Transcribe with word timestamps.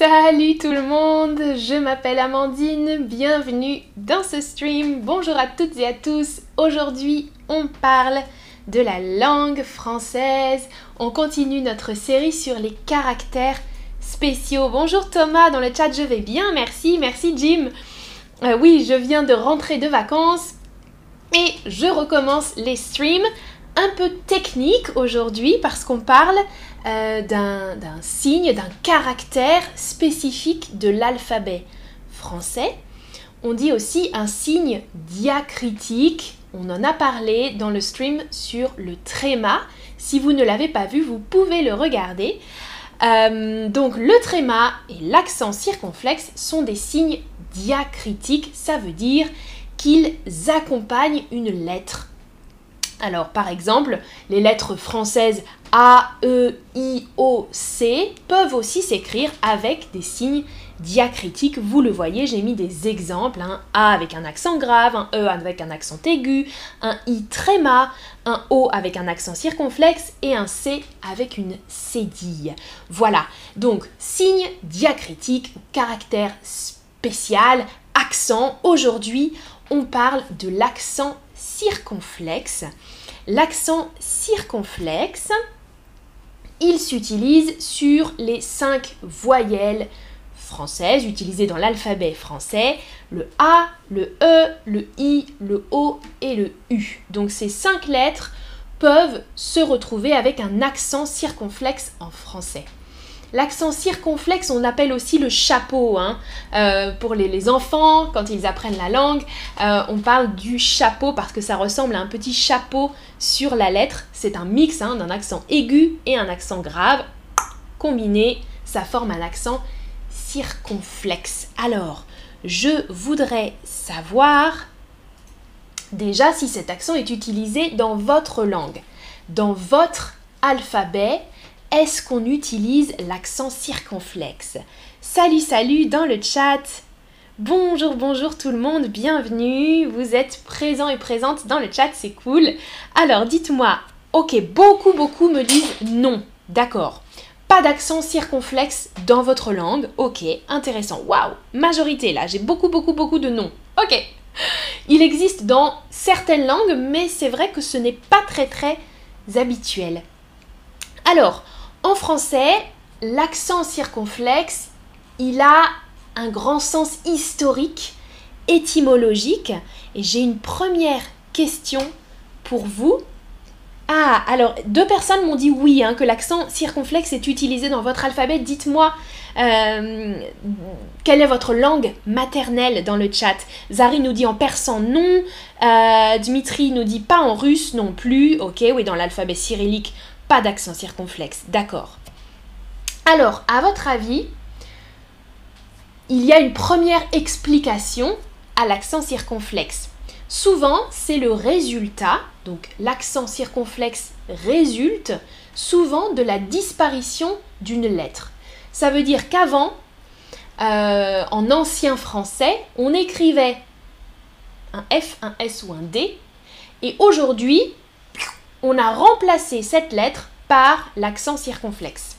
Salut 0.00 0.56
tout 0.56 0.72
le 0.72 0.80
monde, 0.80 1.38
je 1.58 1.74
m'appelle 1.74 2.18
Amandine, 2.18 3.04
bienvenue 3.04 3.82
dans 3.98 4.22
ce 4.22 4.40
stream. 4.40 5.02
Bonjour 5.02 5.36
à 5.36 5.46
toutes 5.46 5.76
et 5.76 5.86
à 5.86 5.92
tous. 5.92 6.40
Aujourd'hui, 6.56 7.30
on 7.50 7.66
parle 7.66 8.20
de 8.66 8.80
la 8.80 8.98
langue 8.98 9.62
française. 9.62 10.66
On 10.98 11.10
continue 11.10 11.60
notre 11.60 11.94
série 11.94 12.32
sur 12.32 12.58
les 12.58 12.72
caractères 12.86 13.60
spéciaux. 14.00 14.70
Bonjour 14.70 15.10
Thomas 15.10 15.50
dans 15.50 15.60
le 15.60 15.70
chat, 15.74 15.92
je 15.92 16.00
vais 16.00 16.20
bien, 16.20 16.50
merci, 16.54 16.96
merci 16.98 17.34
Jim. 17.36 17.68
Euh, 18.42 18.56
oui, 18.58 18.86
je 18.88 18.94
viens 18.94 19.22
de 19.22 19.34
rentrer 19.34 19.76
de 19.76 19.86
vacances 19.86 20.54
et 21.34 21.52
je 21.66 21.86
recommence 21.86 22.54
les 22.56 22.76
streams 22.76 23.26
un 23.76 23.88
peu 23.96 24.10
techniques 24.26 24.96
aujourd'hui 24.96 25.56
parce 25.62 25.84
qu'on 25.84 26.00
parle 26.00 26.36
euh, 26.86 27.22
d'un 27.22 28.00
signe, 28.00 28.52
d'un 28.52 28.68
caractère 28.82 29.62
spécifique 29.76 30.78
de 30.78 30.88
l'alphabet 30.88 31.64
français. 32.10 32.74
On 33.42 33.54
dit 33.54 33.72
aussi 33.72 34.10
un 34.12 34.26
signe 34.26 34.82
diacritique. 34.94 36.36
On 36.52 36.68
en 36.68 36.84
a 36.84 36.92
parlé 36.92 37.50
dans 37.50 37.70
le 37.70 37.80
stream 37.80 38.22
sur 38.30 38.70
le 38.76 38.96
tréma. 38.96 39.60
Si 39.98 40.18
vous 40.18 40.32
ne 40.32 40.44
l'avez 40.44 40.68
pas 40.68 40.86
vu, 40.86 41.02
vous 41.02 41.18
pouvez 41.18 41.62
le 41.62 41.72
regarder. 41.74 42.38
Euh, 43.02 43.68
donc 43.68 43.96
le 43.96 44.12
tréma 44.22 44.72
et 44.90 45.02
l'accent 45.02 45.52
circonflexe 45.52 46.32
sont 46.34 46.62
des 46.62 46.74
signes 46.74 47.20
diacritiques. 47.54 48.50
Ça 48.52 48.76
veut 48.76 48.92
dire 48.92 49.26
qu'ils 49.78 50.16
accompagnent 50.48 51.22
une 51.32 51.64
lettre 51.64 52.09
alors 53.02 53.28
par 53.30 53.48
exemple, 53.48 53.98
les 54.28 54.40
lettres 54.40 54.76
françaises 54.76 55.42
A, 55.72 56.10
E, 56.24 56.56
I, 56.74 57.06
O, 57.16 57.48
C 57.52 58.12
peuvent 58.26 58.54
aussi 58.54 58.82
s'écrire 58.82 59.30
avec 59.42 59.88
des 59.92 60.02
signes 60.02 60.44
diacritiques. 60.80 61.58
Vous 61.58 61.80
le 61.80 61.90
voyez, 61.90 62.26
j'ai 62.26 62.42
mis 62.42 62.54
des 62.54 62.88
exemples. 62.88 63.40
Un 63.40 63.60
A 63.72 63.92
avec 63.92 64.14
un 64.14 64.24
accent 64.24 64.58
grave, 64.58 64.96
un 64.96 65.08
E 65.14 65.28
avec 65.28 65.60
un 65.60 65.70
accent 65.70 65.98
aigu, 66.04 66.46
un 66.82 66.96
I 67.06 67.24
tréma, 67.24 67.92
un 68.26 68.42
O 68.50 68.68
avec 68.72 68.96
un 68.96 69.06
accent 69.06 69.34
circonflexe 69.34 70.14
et 70.22 70.34
un 70.34 70.46
C 70.46 70.82
avec 71.08 71.38
une 71.38 71.56
cédille. 71.68 72.54
Voilà, 72.88 73.26
donc 73.56 73.88
signe 73.98 74.48
diacritique, 74.64 75.54
caractère 75.72 76.34
spécial, 76.42 77.64
accent. 77.94 78.58
Aujourd'hui, 78.62 79.34
on 79.70 79.84
parle 79.84 80.22
de 80.38 80.48
l'accent 80.48 81.16
circonflexe. 81.40 82.64
L'accent 83.26 83.90
circonflexe, 83.98 85.30
il 86.60 86.78
s'utilise 86.78 87.58
sur 87.58 88.12
les 88.18 88.40
cinq 88.40 88.96
voyelles 89.02 89.88
françaises 90.36 91.04
utilisées 91.04 91.46
dans 91.46 91.56
l'alphabet 91.56 92.12
français, 92.12 92.78
le 93.10 93.28
A, 93.38 93.68
le 93.88 94.16
E, 94.22 94.54
le 94.66 94.88
I, 94.98 95.26
le 95.40 95.64
O 95.70 96.00
et 96.20 96.34
le 96.34 96.52
U. 96.70 97.02
Donc 97.10 97.30
ces 97.30 97.48
cinq 97.48 97.86
lettres 97.86 98.32
peuvent 98.78 99.22
se 99.36 99.60
retrouver 99.60 100.12
avec 100.12 100.40
un 100.40 100.60
accent 100.62 101.06
circonflexe 101.06 101.92
en 102.00 102.10
français. 102.10 102.64
L'accent 103.32 103.70
circonflexe, 103.70 104.50
on 104.50 104.64
appelle 104.64 104.92
aussi 104.92 105.18
le 105.18 105.28
chapeau. 105.28 105.98
Hein. 105.98 106.18
Euh, 106.54 106.92
pour 106.92 107.14
les, 107.14 107.48
enfants, 107.48 108.06
quand 108.12 108.28
ils 108.28 108.46
apprennent 108.46 108.76
la 108.76 108.88
langue, 108.88 109.22
euh, 109.60 109.82
on 109.88 109.98
parle 109.98 110.34
du 110.34 110.58
chapeau 110.58 111.12
parce 111.12 111.32
que 111.32 111.40
ça 111.40 111.56
ressemble 111.56 111.94
à 111.94 112.00
un 112.00 112.06
petit 112.06 112.34
chapeau 112.34 112.90
sur 113.18 113.54
la 113.54 113.70
lettre. 113.70 114.04
C'est 114.12 114.36
un 114.36 114.44
mix 114.44 114.82
hein, 114.82 114.96
d'un 114.96 115.10
accent 115.10 115.44
aigu 115.48 115.92
et 116.06 116.18
un 116.18 116.28
accent 116.28 116.60
grave. 116.60 117.04
Combiné, 117.78 118.42
ça 118.64 118.82
forme 118.82 119.12
un 119.12 119.22
accent 119.22 119.62
circonflexe. 120.10 121.48
Alors, 121.62 122.04
je 122.44 122.84
voudrais 122.88 123.54
savoir 123.64 124.52
déjà 125.92 126.32
si 126.32 126.48
cet 126.48 126.70
accent 126.70 126.94
est 126.94 127.10
utilisé 127.10 127.70
dans 127.70 127.96
votre 127.96 128.44
langue, 128.44 128.80
dans 129.28 129.52
votre 129.52 130.14
alphabet 130.42 131.20
est-ce 131.70 132.02
qu'on 132.02 132.24
utilise 132.24 132.94
l'accent 133.06 133.48
circonflexe? 133.48 134.58
Salut, 135.00 135.40
salut 135.40 135.86
dans 135.86 136.04
le 136.04 136.20
chat 136.20 136.82
Bonjour, 137.38 137.94
bonjour 137.94 138.36
tout 138.36 138.50
le 138.50 138.58
monde, 138.58 138.86
bienvenue 138.86 139.86
Vous 139.86 140.16
êtes 140.16 140.42
présents 140.44 140.88
et 140.88 140.98
présentes 140.98 141.46
dans 141.46 141.60
le 141.60 141.70
chat, 141.70 141.90
c'est 141.92 142.10
cool. 142.10 142.42
Alors 143.00 143.24
dites-moi, 143.24 143.78
ok, 144.12 144.42
beaucoup, 144.52 144.92
beaucoup 144.92 145.30
me 145.30 145.42
disent 145.42 145.72
non, 145.86 146.22
d'accord. 146.48 147.02
Pas 147.46 147.62
d'accent 147.62 148.02
circonflexe 148.02 148.90
dans 149.06 149.22
votre 149.22 149.52
langue, 149.52 149.88
ok, 149.96 150.24
intéressant, 150.48 151.02
waouh, 151.06 151.34
majorité 151.52 152.12
là, 152.12 152.26
j'ai 152.26 152.40
beaucoup, 152.40 152.68
beaucoup, 152.68 152.94
beaucoup 152.94 153.20
de 153.20 153.30
non, 153.30 153.52
ok. 153.80 153.96
Il 154.88 155.02
existe 155.02 155.46
dans 155.46 155.74
certaines 155.90 156.46
langues, 156.46 156.76
mais 156.76 157.06
c'est 157.06 157.28
vrai 157.28 157.50
que 157.50 157.60
ce 157.60 157.78
n'est 157.78 157.98
pas 158.10 158.22
très, 158.26 158.46
très 158.46 158.76
habituel. 159.36 160.02
Alors, 161.10 161.44
en 161.82 161.94
français, 161.94 162.52
l'accent 163.02 163.64
circonflexe, 163.64 164.68
il 165.18 165.40
a 165.40 165.64
un 166.16 166.28
grand 166.28 166.60
sens 166.60 166.98
historique, 167.04 167.94
étymologique. 168.48 169.52
Et 169.94 170.02
j'ai 170.02 170.20
une 170.20 170.38
première 170.38 171.02
question 171.32 171.80
pour 172.44 172.64
vous. 172.64 172.98
Ah, 173.88 174.22
alors 174.28 174.54
deux 174.66 174.86
personnes 174.86 175.26
m'ont 175.26 175.34
dit 175.34 175.50
oui, 175.50 175.82
hein, 175.82 175.94
que 175.94 176.04
l'accent 176.04 176.48
circonflexe 176.48 177.12
est 177.12 177.26
utilisé 177.26 177.68
dans 177.68 177.82
votre 177.82 178.04
alphabet. 178.04 178.38
Dites-moi 178.38 178.92
euh, 179.38 180.14
quelle 181.02 181.20
est 181.20 181.26
votre 181.26 181.54
langue 181.54 181.92
maternelle 182.06 182.84
dans 182.84 182.96
le 182.96 183.10
chat? 183.10 183.36
Zari 183.72 183.98
nous 184.00 184.12
dit 184.12 184.26
en 184.26 184.34
persan 184.34 184.80
non. 184.80 185.22
Euh, 185.62 186.18
Dmitri 186.18 186.70
nous 186.70 186.84
dit 186.84 187.00
pas 187.00 187.18
en 187.18 187.34
russe 187.34 187.74
non 187.74 187.92
plus. 187.92 188.38
Ok, 188.38 188.64
oui, 188.74 188.84
dans 188.84 188.94
l'alphabet 188.94 189.34
cyrillique, 189.34 189.92
pas 190.30 190.40
d'accent 190.40 190.74
circonflexe, 190.74 191.42
d'accord. 191.48 191.98
Alors, 193.04 193.42
à 193.48 193.60
votre 193.62 193.88
avis, 193.88 194.28
il 196.08 196.24
y 196.24 196.32
a 196.32 196.38
une 196.38 196.52
première 196.52 197.02
explication 197.10 198.16
à 198.54 198.64
l'accent 198.64 199.02
circonflexe. 199.02 199.90
Souvent, 200.28 200.78
c'est 200.92 201.16
le 201.16 201.32
résultat, 201.32 202.20
donc 202.44 202.68
l'accent 202.78 203.26
circonflexe 203.26 204.12
résulte 204.28 205.14
souvent 205.56 206.12
de 206.12 206.22
la 206.22 206.38
disparition 206.38 207.36
d'une 207.60 207.88
lettre. 207.88 208.30
Ça 208.70 208.90
veut 208.90 209.02
dire 209.02 209.30
qu'avant, 209.30 209.72
euh, 210.60 211.24
en 211.32 211.50
ancien 211.50 211.96
français, 211.96 212.56
on 212.76 212.94
écrivait 212.94 213.56
un 214.74 214.84
F, 214.92 215.16
un 215.22 215.34
S 215.40 215.64
ou 215.66 215.72
un 215.72 215.82
D, 215.82 216.16
et 216.82 216.94
aujourd'hui, 217.00 217.74
on 218.62 218.78
a 218.78 218.92
remplacé 218.92 219.62
cette 219.62 219.92
lettre 219.92 220.30
par 220.48 220.90
l'accent 220.96 221.36
circonflexe. 221.36 222.16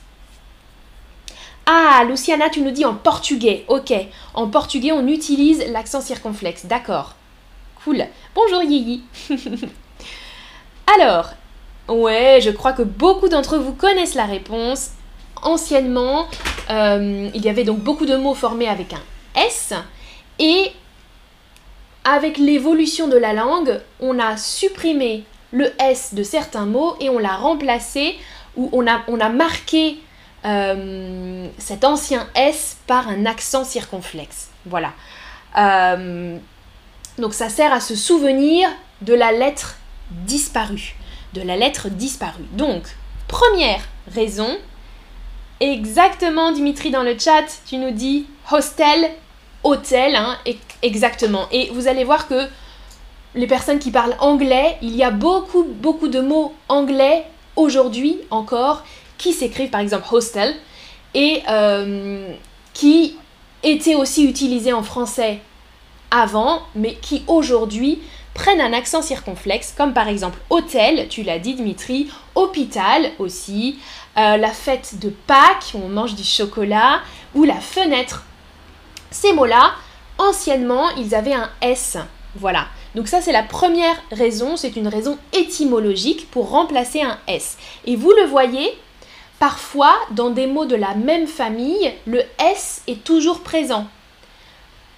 Ah, 1.65 2.03
Luciana, 2.07 2.49
tu 2.49 2.61
nous 2.61 2.71
dis 2.71 2.85
en 2.85 2.95
portugais. 2.95 3.65
Ok, 3.67 3.93
en 4.33 4.47
portugais, 4.47 4.91
on 4.91 5.07
utilise 5.07 5.63
l'accent 5.71 6.01
circonflexe. 6.01 6.65
D'accord. 6.65 7.15
Cool. 7.83 8.05
Bonjour 8.35 8.63
Yiji. 8.63 9.03
Alors, 10.95 11.29
ouais, 11.87 12.39
je 12.41 12.49
crois 12.49 12.73
que 12.73 12.81
beaucoup 12.81 13.29
d'entre 13.29 13.57
vous 13.57 13.73
connaissent 13.73 14.15
la 14.15 14.25
réponse. 14.25 14.91
Anciennement, 15.43 16.27
euh, 16.69 17.29
il 17.33 17.43
y 17.43 17.49
avait 17.49 17.63
donc 17.63 17.79
beaucoup 17.79 18.05
de 18.05 18.15
mots 18.15 18.35
formés 18.35 18.67
avec 18.67 18.93
un 18.93 19.01
S. 19.35 19.73
Et 20.39 20.71
avec 22.03 22.37
l'évolution 22.37 23.07
de 23.07 23.17
la 23.17 23.33
langue, 23.33 23.79
on 23.99 24.19
a 24.19 24.37
supprimé 24.37 25.23
le 25.51 25.71
S 25.81 26.13
de 26.13 26.23
certains 26.23 26.65
mots 26.65 26.95
et 26.99 27.09
on 27.09 27.19
l'a 27.19 27.35
remplacé 27.35 28.17
ou 28.55 28.69
on 28.73 28.85
a, 28.87 29.29
marqué 29.29 29.99
euh, 30.45 31.47
cet 31.57 31.83
ancien 31.83 32.27
S 32.35 32.77
par 32.87 33.07
un 33.07 33.25
accent 33.25 33.63
circonflexe. 33.63 34.49
Voilà. 34.65 34.91
Euh, 35.57 36.37
donc 37.17 37.33
ça 37.33 37.49
sert 37.49 37.73
à 37.73 37.79
se 37.79 37.95
souvenir 37.95 38.69
de 39.01 39.13
la 39.13 39.31
lettre 39.31 39.77
disparue. 40.11 40.95
De 41.33 41.41
la 41.41 41.55
lettre 41.55 41.89
disparue. 41.89 42.45
Donc, 42.53 42.83
première 43.27 43.81
raison, 44.13 44.57
exactement 45.59 46.51
Dimitri 46.51 46.91
dans 46.91 47.03
le 47.03 47.17
chat, 47.17 47.45
tu 47.65 47.77
nous 47.77 47.91
dis 47.91 48.27
hostel, 48.51 49.11
hôtel, 49.63 50.15
hein, 50.15 50.37
exactement. 50.81 51.47
Et 51.51 51.69
vous 51.71 51.87
allez 51.87 52.03
voir 52.03 52.27
que 52.27 52.47
les 53.35 53.47
personnes 53.47 53.79
qui 53.79 53.91
parlent 53.91 54.15
anglais, 54.19 54.77
il 54.81 54.95
y 54.95 55.03
a 55.03 55.11
beaucoup, 55.11 55.63
beaucoup 55.63 56.07
de 56.07 56.19
mots 56.19 56.53
anglais 56.67 57.25
aujourd'hui 57.55 58.19
encore 58.29 58.83
qui 59.17 59.33
s'écrivent 59.33 59.69
par 59.69 59.81
exemple 59.81 60.05
hostel 60.11 60.55
et 61.13 61.43
euh, 61.49 62.33
qui 62.73 63.17
étaient 63.63 63.95
aussi 63.95 64.25
utilisés 64.25 64.73
en 64.73 64.83
français 64.83 65.39
avant, 66.09 66.61
mais 66.75 66.95
qui 66.95 67.23
aujourd'hui 67.27 68.01
prennent 68.33 68.61
un 68.61 68.73
accent 68.73 69.01
circonflexe, 69.01 69.73
comme 69.77 69.93
par 69.93 70.07
exemple 70.07 70.39
hôtel, 70.49 71.07
tu 71.09 71.23
l'as 71.23 71.39
dit 71.39 71.53
Dimitri, 71.53 72.09
hôpital 72.35 73.11
aussi, 73.19 73.79
euh, 74.17 74.37
la 74.37 74.51
fête 74.51 74.99
de 74.99 75.09
Pâques, 75.09 75.71
où 75.73 75.79
on 75.83 75.89
mange 75.89 76.15
du 76.15 76.23
chocolat, 76.23 77.01
ou 77.35 77.43
la 77.43 77.59
fenêtre. 77.59 78.23
Ces 79.09 79.33
mots-là, 79.33 79.73
anciennement, 80.17 80.89
ils 80.97 81.13
avaient 81.13 81.33
un 81.33 81.49
S. 81.61 81.97
Voilà. 82.35 82.67
Donc 82.95 83.07
ça, 83.07 83.21
c'est 83.21 83.31
la 83.31 83.43
première 83.43 83.95
raison, 84.11 84.57
c'est 84.57 84.75
une 84.75 84.87
raison 84.87 85.17
étymologique 85.33 86.29
pour 86.29 86.49
remplacer 86.49 87.01
un 87.01 87.17
S. 87.27 87.57
Et 87.85 87.95
vous 87.95 88.11
le 88.11 88.25
voyez, 88.25 88.69
parfois, 89.39 89.93
dans 90.11 90.29
des 90.29 90.47
mots 90.47 90.65
de 90.65 90.75
la 90.75 90.93
même 90.95 91.27
famille, 91.27 91.93
le 92.05 92.21
S 92.39 92.83
est 92.87 93.03
toujours 93.03 93.41
présent. 93.41 93.87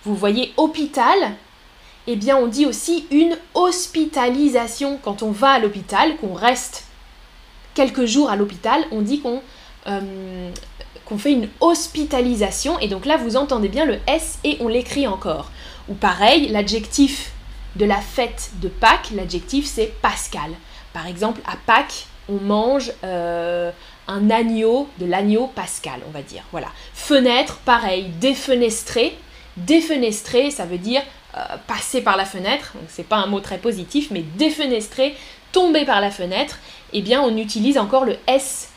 Vous 0.05 0.15
voyez 0.15 0.53
hôpital, 0.57 1.17
eh 2.07 2.15
bien 2.15 2.35
on 2.35 2.47
dit 2.47 2.65
aussi 2.65 3.05
une 3.11 3.37
hospitalisation. 3.53 4.99
Quand 5.01 5.23
on 5.23 5.31
va 5.31 5.51
à 5.51 5.59
l'hôpital, 5.59 6.17
qu'on 6.17 6.33
reste 6.33 6.85
quelques 7.73 8.05
jours 8.05 8.29
à 8.29 8.35
l'hôpital, 8.35 8.83
on 8.91 9.01
dit 9.01 9.21
qu'on 9.21 9.41
euh, 9.87 10.49
qu'on 11.05 11.17
fait 11.17 11.33
une 11.33 11.49
hospitalisation. 11.59 12.79
Et 12.79 12.87
donc 12.87 13.05
là, 13.05 13.17
vous 13.17 13.35
entendez 13.35 13.67
bien 13.67 13.85
le 13.85 13.99
S 14.07 14.39
et 14.43 14.57
on 14.61 14.67
l'écrit 14.67 15.05
encore. 15.05 15.51
Ou 15.89 15.93
pareil, 15.93 16.47
l'adjectif 16.47 17.33
de 17.75 17.85
la 17.85 18.01
fête 18.01 18.51
de 18.61 18.67
Pâques, 18.67 19.09
l'adjectif 19.13 19.65
c'est 19.65 19.93
Pascal. 20.01 20.51
Par 20.93 21.07
exemple, 21.07 21.41
à 21.45 21.55
Pâques, 21.55 22.05
on 22.29 22.35
mange 22.35 22.91
euh, 23.03 23.71
un 24.07 24.29
agneau, 24.29 24.89
de 24.99 25.05
l'agneau 25.05 25.47
pascal, 25.47 25.99
on 26.07 26.11
va 26.11 26.21
dire. 26.21 26.43
Voilà. 26.51 26.67
Fenêtre, 26.93 27.57
pareil, 27.65 28.09
défenestrer. 28.19 29.17
Défenestrer, 29.57 30.51
ça 30.51 30.65
veut 30.65 30.77
dire 30.77 31.01
euh, 31.37 31.41
passer 31.67 32.01
par 32.01 32.17
la 32.17 32.25
fenêtre. 32.25 32.73
Donc 32.75 32.85
c'est 32.87 33.07
pas 33.07 33.17
un 33.17 33.27
mot 33.27 33.39
très 33.39 33.57
positif, 33.57 34.09
mais 34.11 34.21
défenestrer, 34.21 35.15
tomber 35.51 35.85
par 35.85 36.01
la 36.01 36.11
fenêtre. 36.11 36.59
Eh 36.93 37.01
bien, 37.01 37.21
on 37.21 37.35
utilise 37.37 37.77
encore 37.77 38.05
le 38.05 38.17
S 38.27 38.69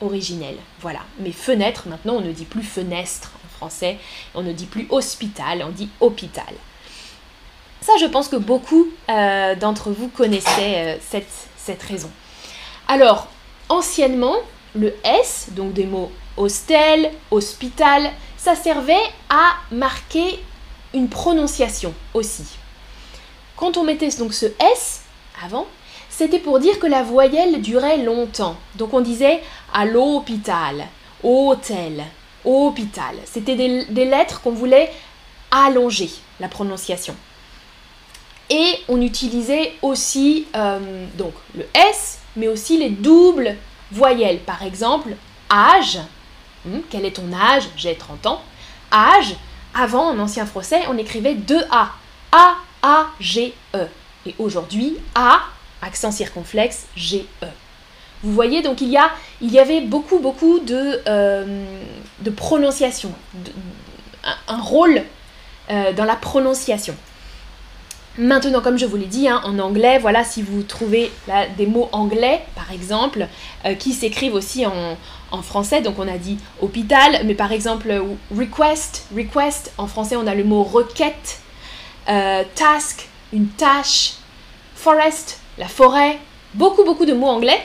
originel. 0.00 0.56
Voilà. 0.80 1.00
Mais 1.20 1.32
fenêtre, 1.32 1.88
maintenant, 1.88 2.14
on 2.14 2.20
ne 2.20 2.32
dit 2.32 2.44
plus 2.44 2.62
fenêtre 2.62 3.32
en 3.44 3.56
français. 3.56 3.98
On 4.34 4.42
ne 4.42 4.52
dit 4.52 4.66
plus 4.66 4.86
hospital, 4.90 5.64
on 5.66 5.70
dit 5.70 5.88
hôpital. 6.00 6.52
Ça, 7.82 7.92
je 8.00 8.06
pense 8.06 8.28
que 8.28 8.36
beaucoup 8.36 8.86
euh, 9.10 9.56
d'entre 9.56 9.90
vous 9.90 10.08
connaissaient 10.08 10.96
euh, 10.96 11.18
cette, 11.56 11.82
raison. 11.82 12.10
Alors, 12.86 13.26
anciennement, 13.68 14.36
le 14.76 14.94
S, 15.04 15.48
donc 15.50 15.72
des 15.72 15.86
mots 15.86 16.10
hostel, 16.36 17.10
hospital, 17.32 18.10
ça 18.38 18.54
servait 18.54 18.94
à 19.28 19.54
marquer 19.72 20.38
une 20.94 21.08
prononciation 21.08 21.92
aussi. 22.14 22.44
Quand 23.56 23.76
on 23.76 23.82
mettait 23.82 24.08
donc 24.10 24.32
ce 24.32 24.46
S 24.74 25.02
avant, 25.44 25.66
c'était 26.08 26.38
pour 26.38 26.60
dire 26.60 26.78
que 26.78 26.86
la 26.86 27.02
voyelle 27.02 27.60
durait 27.62 27.98
longtemps. 27.98 28.56
Donc 28.76 28.94
on 28.94 29.00
disait 29.00 29.42
à 29.74 29.86
l'hôpital, 29.86 30.86
hôtel, 31.24 32.04
hôpital. 32.44 33.16
C'était 33.24 33.56
des, 33.56 34.04
lettres 34.04 34.40
qu'on 34.40 34.52
voulait 34.52 34.92
allonger 35.50 36.10
la 36.38 36.48
prononciation. 36.48 37.16
Et 38.50 38.78
on 38.88 39.00
utilisait 39.00 39.72
aussi 39.82 40.46
euh, 40.54 41.06
donc 41.16 41.32
le 41.56 41.66
S, 41.74 42.18
mais 42.36 42.48
aussi 42.48 42.78
les 42.78 42.90
doubles 42.90 43.56
voyelles. 43.90 44.40
Par 44.40 44.62
exemple, 44.62 45.10
âge. 45.50 45.98
Hmm, 46.64 46.80
quel 46.90 47.04
est 47.04 47.16
ton 47.16 47.32
âge? 47.32 47.68
J'ai 47.76 47.94
30 47.94 48.26
ans. 48.26 48.42
Âge. 48.92 49.34
Avant, 49.74 50.08
en 50.08 50.18
ancien 50.18 50.44
français, 50.44 50.82
on 50.88 50.98
écrivait 50.98 51.34
deux 51.34 51.62
A. 51.70 51.92
A, 52.30 52.56
A, 52.82 53.06
G, 53.20 53.54
E. 53.74 53.86
Et 54.26 54.34
aujourd'hui, 54.38 54.98
A, 55.14 55.40
accent 55.80 56.12
circonflexe, 56.12 56.86
G, 56.96 57.26
E. 57.42 57.46
Vous 58.22 58.32
voyez, 58.32 58.62
donc 58.62 58.80
il 58.80 58.88
y, 58.88 58.96
a, 58.96 59.10
il 59.40 59.50
y 59.50 59.58
avait 59.58 59.80
beaucoup, 59.80 60.20
beaucoup 60.20 60.60
de, 60.60 61.00
euh, 61.08 61.64
de 62.20 62.30
prononciation, 62.30 63.12
un, 64.46 64.60
rôle 64.60 65.02
euh, 65.70 65.92
dans 65.92 66.04
la 66.04 66.14
prononciation. 66.14 66.94
Maintenant, 68.18 68.60
comme 68.60 68.76
je 68.76 68.84
vous 68.84 68.96
l'ai 68.96 69.06
dit, 69.06 69.26
hein, 69.26 69.40
en 69.42 69.58
anglais, 69.58 69.98
voilà, 69.98 70.22
si 70.22 70.42
vous 70.42 70.62
trouvez 70.62 71.10
des 71.56 71.66
mots 71.66 71.88
anglais, 71.92 72.42
par 72.54 72.70
exemple, 72.70 73.26
euh, 73.64 73.74
qui 73.74 73.94
s'écrivent 73.94 74.34
aussi 74.34 74.66
en, 74.66 74.96
français, 75.42 75.80
donc 75.80 75.98
on 75.98 76.06
a 76.06 76.18
dit 76.18 76.36
hôpital, 76.60 77.22
mais 77.24 77.34
par 77.34 77.52
exemple, 77.52 77.90
request, 78.36 79.06
request, 79.16 79.72
en 79.78 79.86
français, 79.86 80.16
on 80.16 80.26
a 80.26 80.34
le 80.34 80.44
mot 80.44 80.62
requête, 80.62 81.40
euh, 82.10 82.42
task, 82.54 83.08
une 83.32 83.48
tâche, 83.48 84.12
forest, 84.74 85.40
la 85.56 85.68
forêt, 85.68 86.18
beaucoup, 86.52 86.84
beaucoup 86.84 87.06
de 87.06 87.14
mots 87.14 87.28
anglais. 87.28 87.62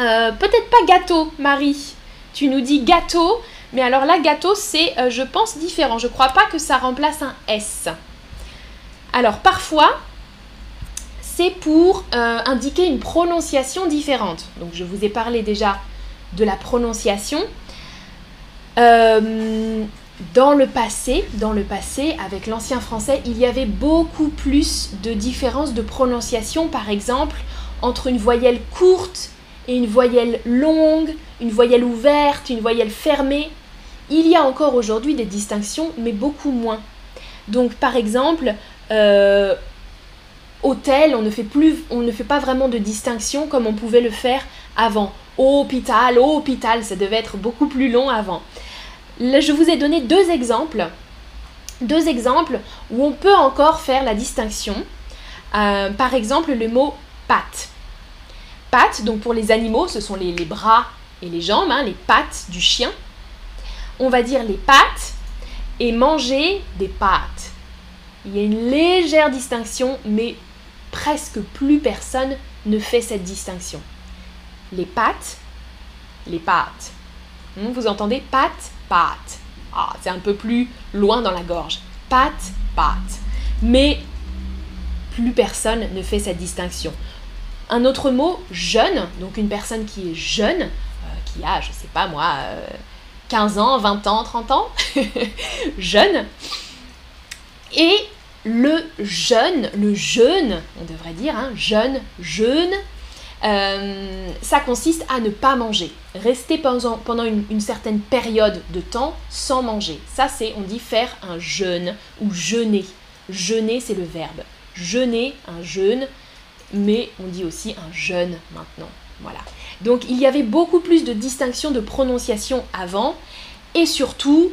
Euh, 0.00 0.32
peut-être 0.32 0.68
pas 0.68 0.84
gâteau, 0.88 1.32
Marie. 1.38 1.94
Tu 2.34 2.48
nous 2.48 2.60
dis 2.60 2.80
gâteau, 2.80 3.40
mais 3.72 3.82
alors 3.82 4.04
là, 4.04 4.18
gâteau, 4.18 4.56
c'est, 4.56 4.94
je 5.10 5.22
pense, 5.22 5.58
différent. 5.58 5.98
Je 5.98 6.08
crois 6.08 6.30
pas 6.30 6.46
que 6.50 6.58
ça 6.58 6.78
remplace 6.78 7.22
un 7.22 7.34
S. 7.46 7.88
Alors 9.12 9.38
parfois, 9.38 9.98
c'est 11.38 11.50
pour 11.50 12.04
euh, 12.14 12.38
indiquer 12.46 12.86
une 12.86 12.98
prononciation 12.98 13.86
différente. 13.86 14.44
Donc 14.60 14.70
je 14.72 14.84
vous 14.84 15.04
ai 15.04 15.08
parlé 15.08 15.42
déjà 15.42 15.78
de 16.36 16.44
la 16.44 16.56
prononciation. 16.56 17.38
Euh, 18.78 19.84
dans 20.34 20.52
le 20.52 20.66
passé, 20.66 21.24
dans 21.34 21.52
le 21.52 21.62
passé, 21.62 22.16
avec 22.24 22.48
l'ancien 22.48 22.80
français, 22.80 23.22
il 23.24 23.38
y 23.38 23.46
avait 23.46 23.66
beaucoup 23.66 24.28
plus 24.28 24.90
de 25.02 25.12
différences 25.12 25.74
de 25.74 25.82
prononciation, 25.82 26.66
par 26.66 26.90
exemple, 26.90 27.36
entre 27.82 28.08
une 28.08 28.18
voyelle 28.18 28.60
courte 28.72 29.30
et 29.68 29.76
une 29.76 29.86
voyelle 29.86 30.40
longue, 30.44 31.14
une 31.40 31.50
voyelle 31.50 31.84
ouverte, 31.84 32.50
une 32.50 32.60
voyelle 32.60 32.90
fermée. 32.90 33.50
Il 34.10 34.26
y 34.26 34.34
a 34.34 34.42
encore 34.42 34.74
aujourd'hui 34.74 35.14
des 35.14 35.24
distinctions, 35.24 35.92
mais 35.98 36.12
beaucoup 36.12 36.50
moins. 36.50 36.80
Donc 37.46 37.74
par 37.74 37.94
exemple, 37.94 38.54
euh, 38.90 39.54
hôtel, 40.62 41.14
on 41.14 41.22
ne, 41.22 41.30
fait 41.30 41.42
plus, 41.42 41.76
on 41.90 42.00
ne 42.00 42.12
fait 42.12 42.24
pas 42.24 42.38
vraiment 42.38 42.68
de 42.68 42.78
distinction 42.78 43.46
comme 43.46 43.66
on 43.66 43.74
pouvait 43.74 44.00
le 44.00 44.10
faire 44.10 44.42
avant. 44.76 45.12
hôpital, 45.36 46.18
hôpital, 46.18 46.84
ça 46.84 46.96
devait 46.96 47.16
être 47.16 47.36
beaucoup 47.36 47.66
plus 47.66 47.90
long 47.90 48.08
avant. 48.08 48.42
Je 49.20 49.52
vous 49.52 49.68
ai 49.68 49.76
donné 49.76 50.00
deux 50.00 50.30
exemples. 50.30 50.86
Deux 51.80 52.08
exemples 52.08 52.58
où 52.90 53.04
on 53.04 53.12
peut 53.12 53.34
encore 53.34 53.80
faire 53.80 54.02
la 54.02 54.14
distinction. 54.14 54.74
Euh, 55.54 55.90
par 55.90 56.14
exemple, 56.14 56.52
le 56.52 56.68
mot 56.68 56.94
patte. 57.26 57.68
Patte, 58.70 59.04
donc 59.04 59.20
pour 59.20 59.32
les 59.32 59.50
animaux, 59.50 59.88
ce 59.88 60.00
sont 60.00 60.16
les, 60.16 60.32
bras 60.44 60.86
et 61.22 61.28
les 61.28 61.40
jambes, 61.40 61.70
hein, 61.70 61.82
les 61.82 61.96
pattes 62.06 62.46
du 62.48 62.60
chien. 62.60 62.90
On 63.98 64.08
va 64.08 64.22
dire 64.22 64.42
les 64.42 64.54
pattes 64.54 65.14
et 65.80 65.92
manger 65.92 66.62
des 66.78 66.88
pâtes. 66.88 67.52
Il 68.24 68.36
y 68.36 68.40
a 68.40 68.42
une 68.42 68.70
légère 68.70 69.30
distinction, 69.30 69.98
mais 70.04 70.34
presque 70.90 71.40
plus 71.40 71.78
personne 71.78 72.36
ne 72.66 72.78
fait 72.78 73.00
cette 73.00 73.22
distinction. 73.22 73.80
Les 74.72 74.84
pattes, 74.84 75.38
les 76.26 76.38
pattes. 76.38 76.92
Hmm, 77.56 77.72
vous 77.72 77.86
entendez 77.86 78.22
pattes, 78.30 78.72
pattes. 78.88 79.38
Ah, 79.72 79.94
c'est 80.02 80.10
un 80.10 80.18
peu 80.18 80.34
plus 80.34 80.68
loin 80.92 81.22
dans 81.22 81.30
la 81.30 81.42
gorge. 81.42 81.78
Pattes, 82.08 82.52
pattes. 82.74 83.20
Mais 83.62 84.00
plus 85.12 85.32
personne 85.32 85.92
ne 85.94 86.02
fait 86.02 86.18
cette 86.18 86.38
distinction. 86.38 86.92
Un 87.70 87.84
autre 87.84 88.10
mot, 88.10 88.40
jeune, 88.50 89.06
donc 89.20 89.36
une 89.36 89.48
personne 89.48 89.84
qui 89.84 90.10
est 90.10 90.14
jeune, 90.14 90.62
euh, 90.62 91.14
qui 91.26 91.44
a, 91.44 91.60
je 91.60 91.70
sais 91.72 91.88
pas 91.92 92.06
moi, 92.06 92.34
15 93.28 93.58
euh, 93.58 93.60
ans, 93.60 93.78
20 93.78 94.06
ans, 94.06 94.24
30 94.24 94.50
ans, 94.50 94.68
jeune. 95.78 96.26
Et 97.76 97.96
le 98.44 98.84
jeûne, 98.98 99.70
le 99.76 99.94
jeûne, 99.94 100.60
on 100.80 100.84
devrait 100.84 101.12
dire, 101.12 101.36
hein, 101.36 101.50
jeûne, 101.54 102.00
jeûne, 102.20 102.72
euh, 103.44 104.28
ça 104.42 104.60
consiste 104.60 105.04
à 105.08 105.20
ne 105.20 105.30
pas 105.30 105.54
manger, 105.54 105.92
rester 106.14 106.58
pendant, 106.58 106.98
pendant 106.98 107.24
une, 107.24 107.60
certaine 107.60 108.00
période 108.00 108.62
de 108.72 108.80
temps 108.80 109.14
sans 109.30 109.62
manger. 109.62 110.00
Ça, 110.12 110.28
c'est, 110.28 110.54
on 110.56 110.62
dit 110.62 110.80
faire 110.80 111.16
un 111.22 111.38
jeûne 111.38 111.94
ou 112.20 112.32
jeûner. 112.32 112.84
Jeûner, 113.28 113.80
c'est 113.80 113.94
le 113.94 114.04
verbe. 114.04 114.42
Jeûner, 114.74 115.34
un 115.46 115.62
jeûne, 115.62 116.06
mais 116.72 117.10
on 117.22 117.28
dit 117.28 117.44
aussi 117.44 117.72
un 117.72 117.92
jeûne 117.92 118.36
maintenant. 118.54 118.90
Voilà. 119.20 119.40
Donc 119.80 120.04
il 120.08 120.18
y 120.18 120.26
avait 120.26 120.42
beaucoup 120.42 120.80
plus 120.80 121.04
de 121.04 121.12
distinction 121.12 121.70
de 121.70 121.80
prononciation 121.80 122.64
avant, 122.72 123.16
et 123.74 123.86
surtout, 123.86 124.50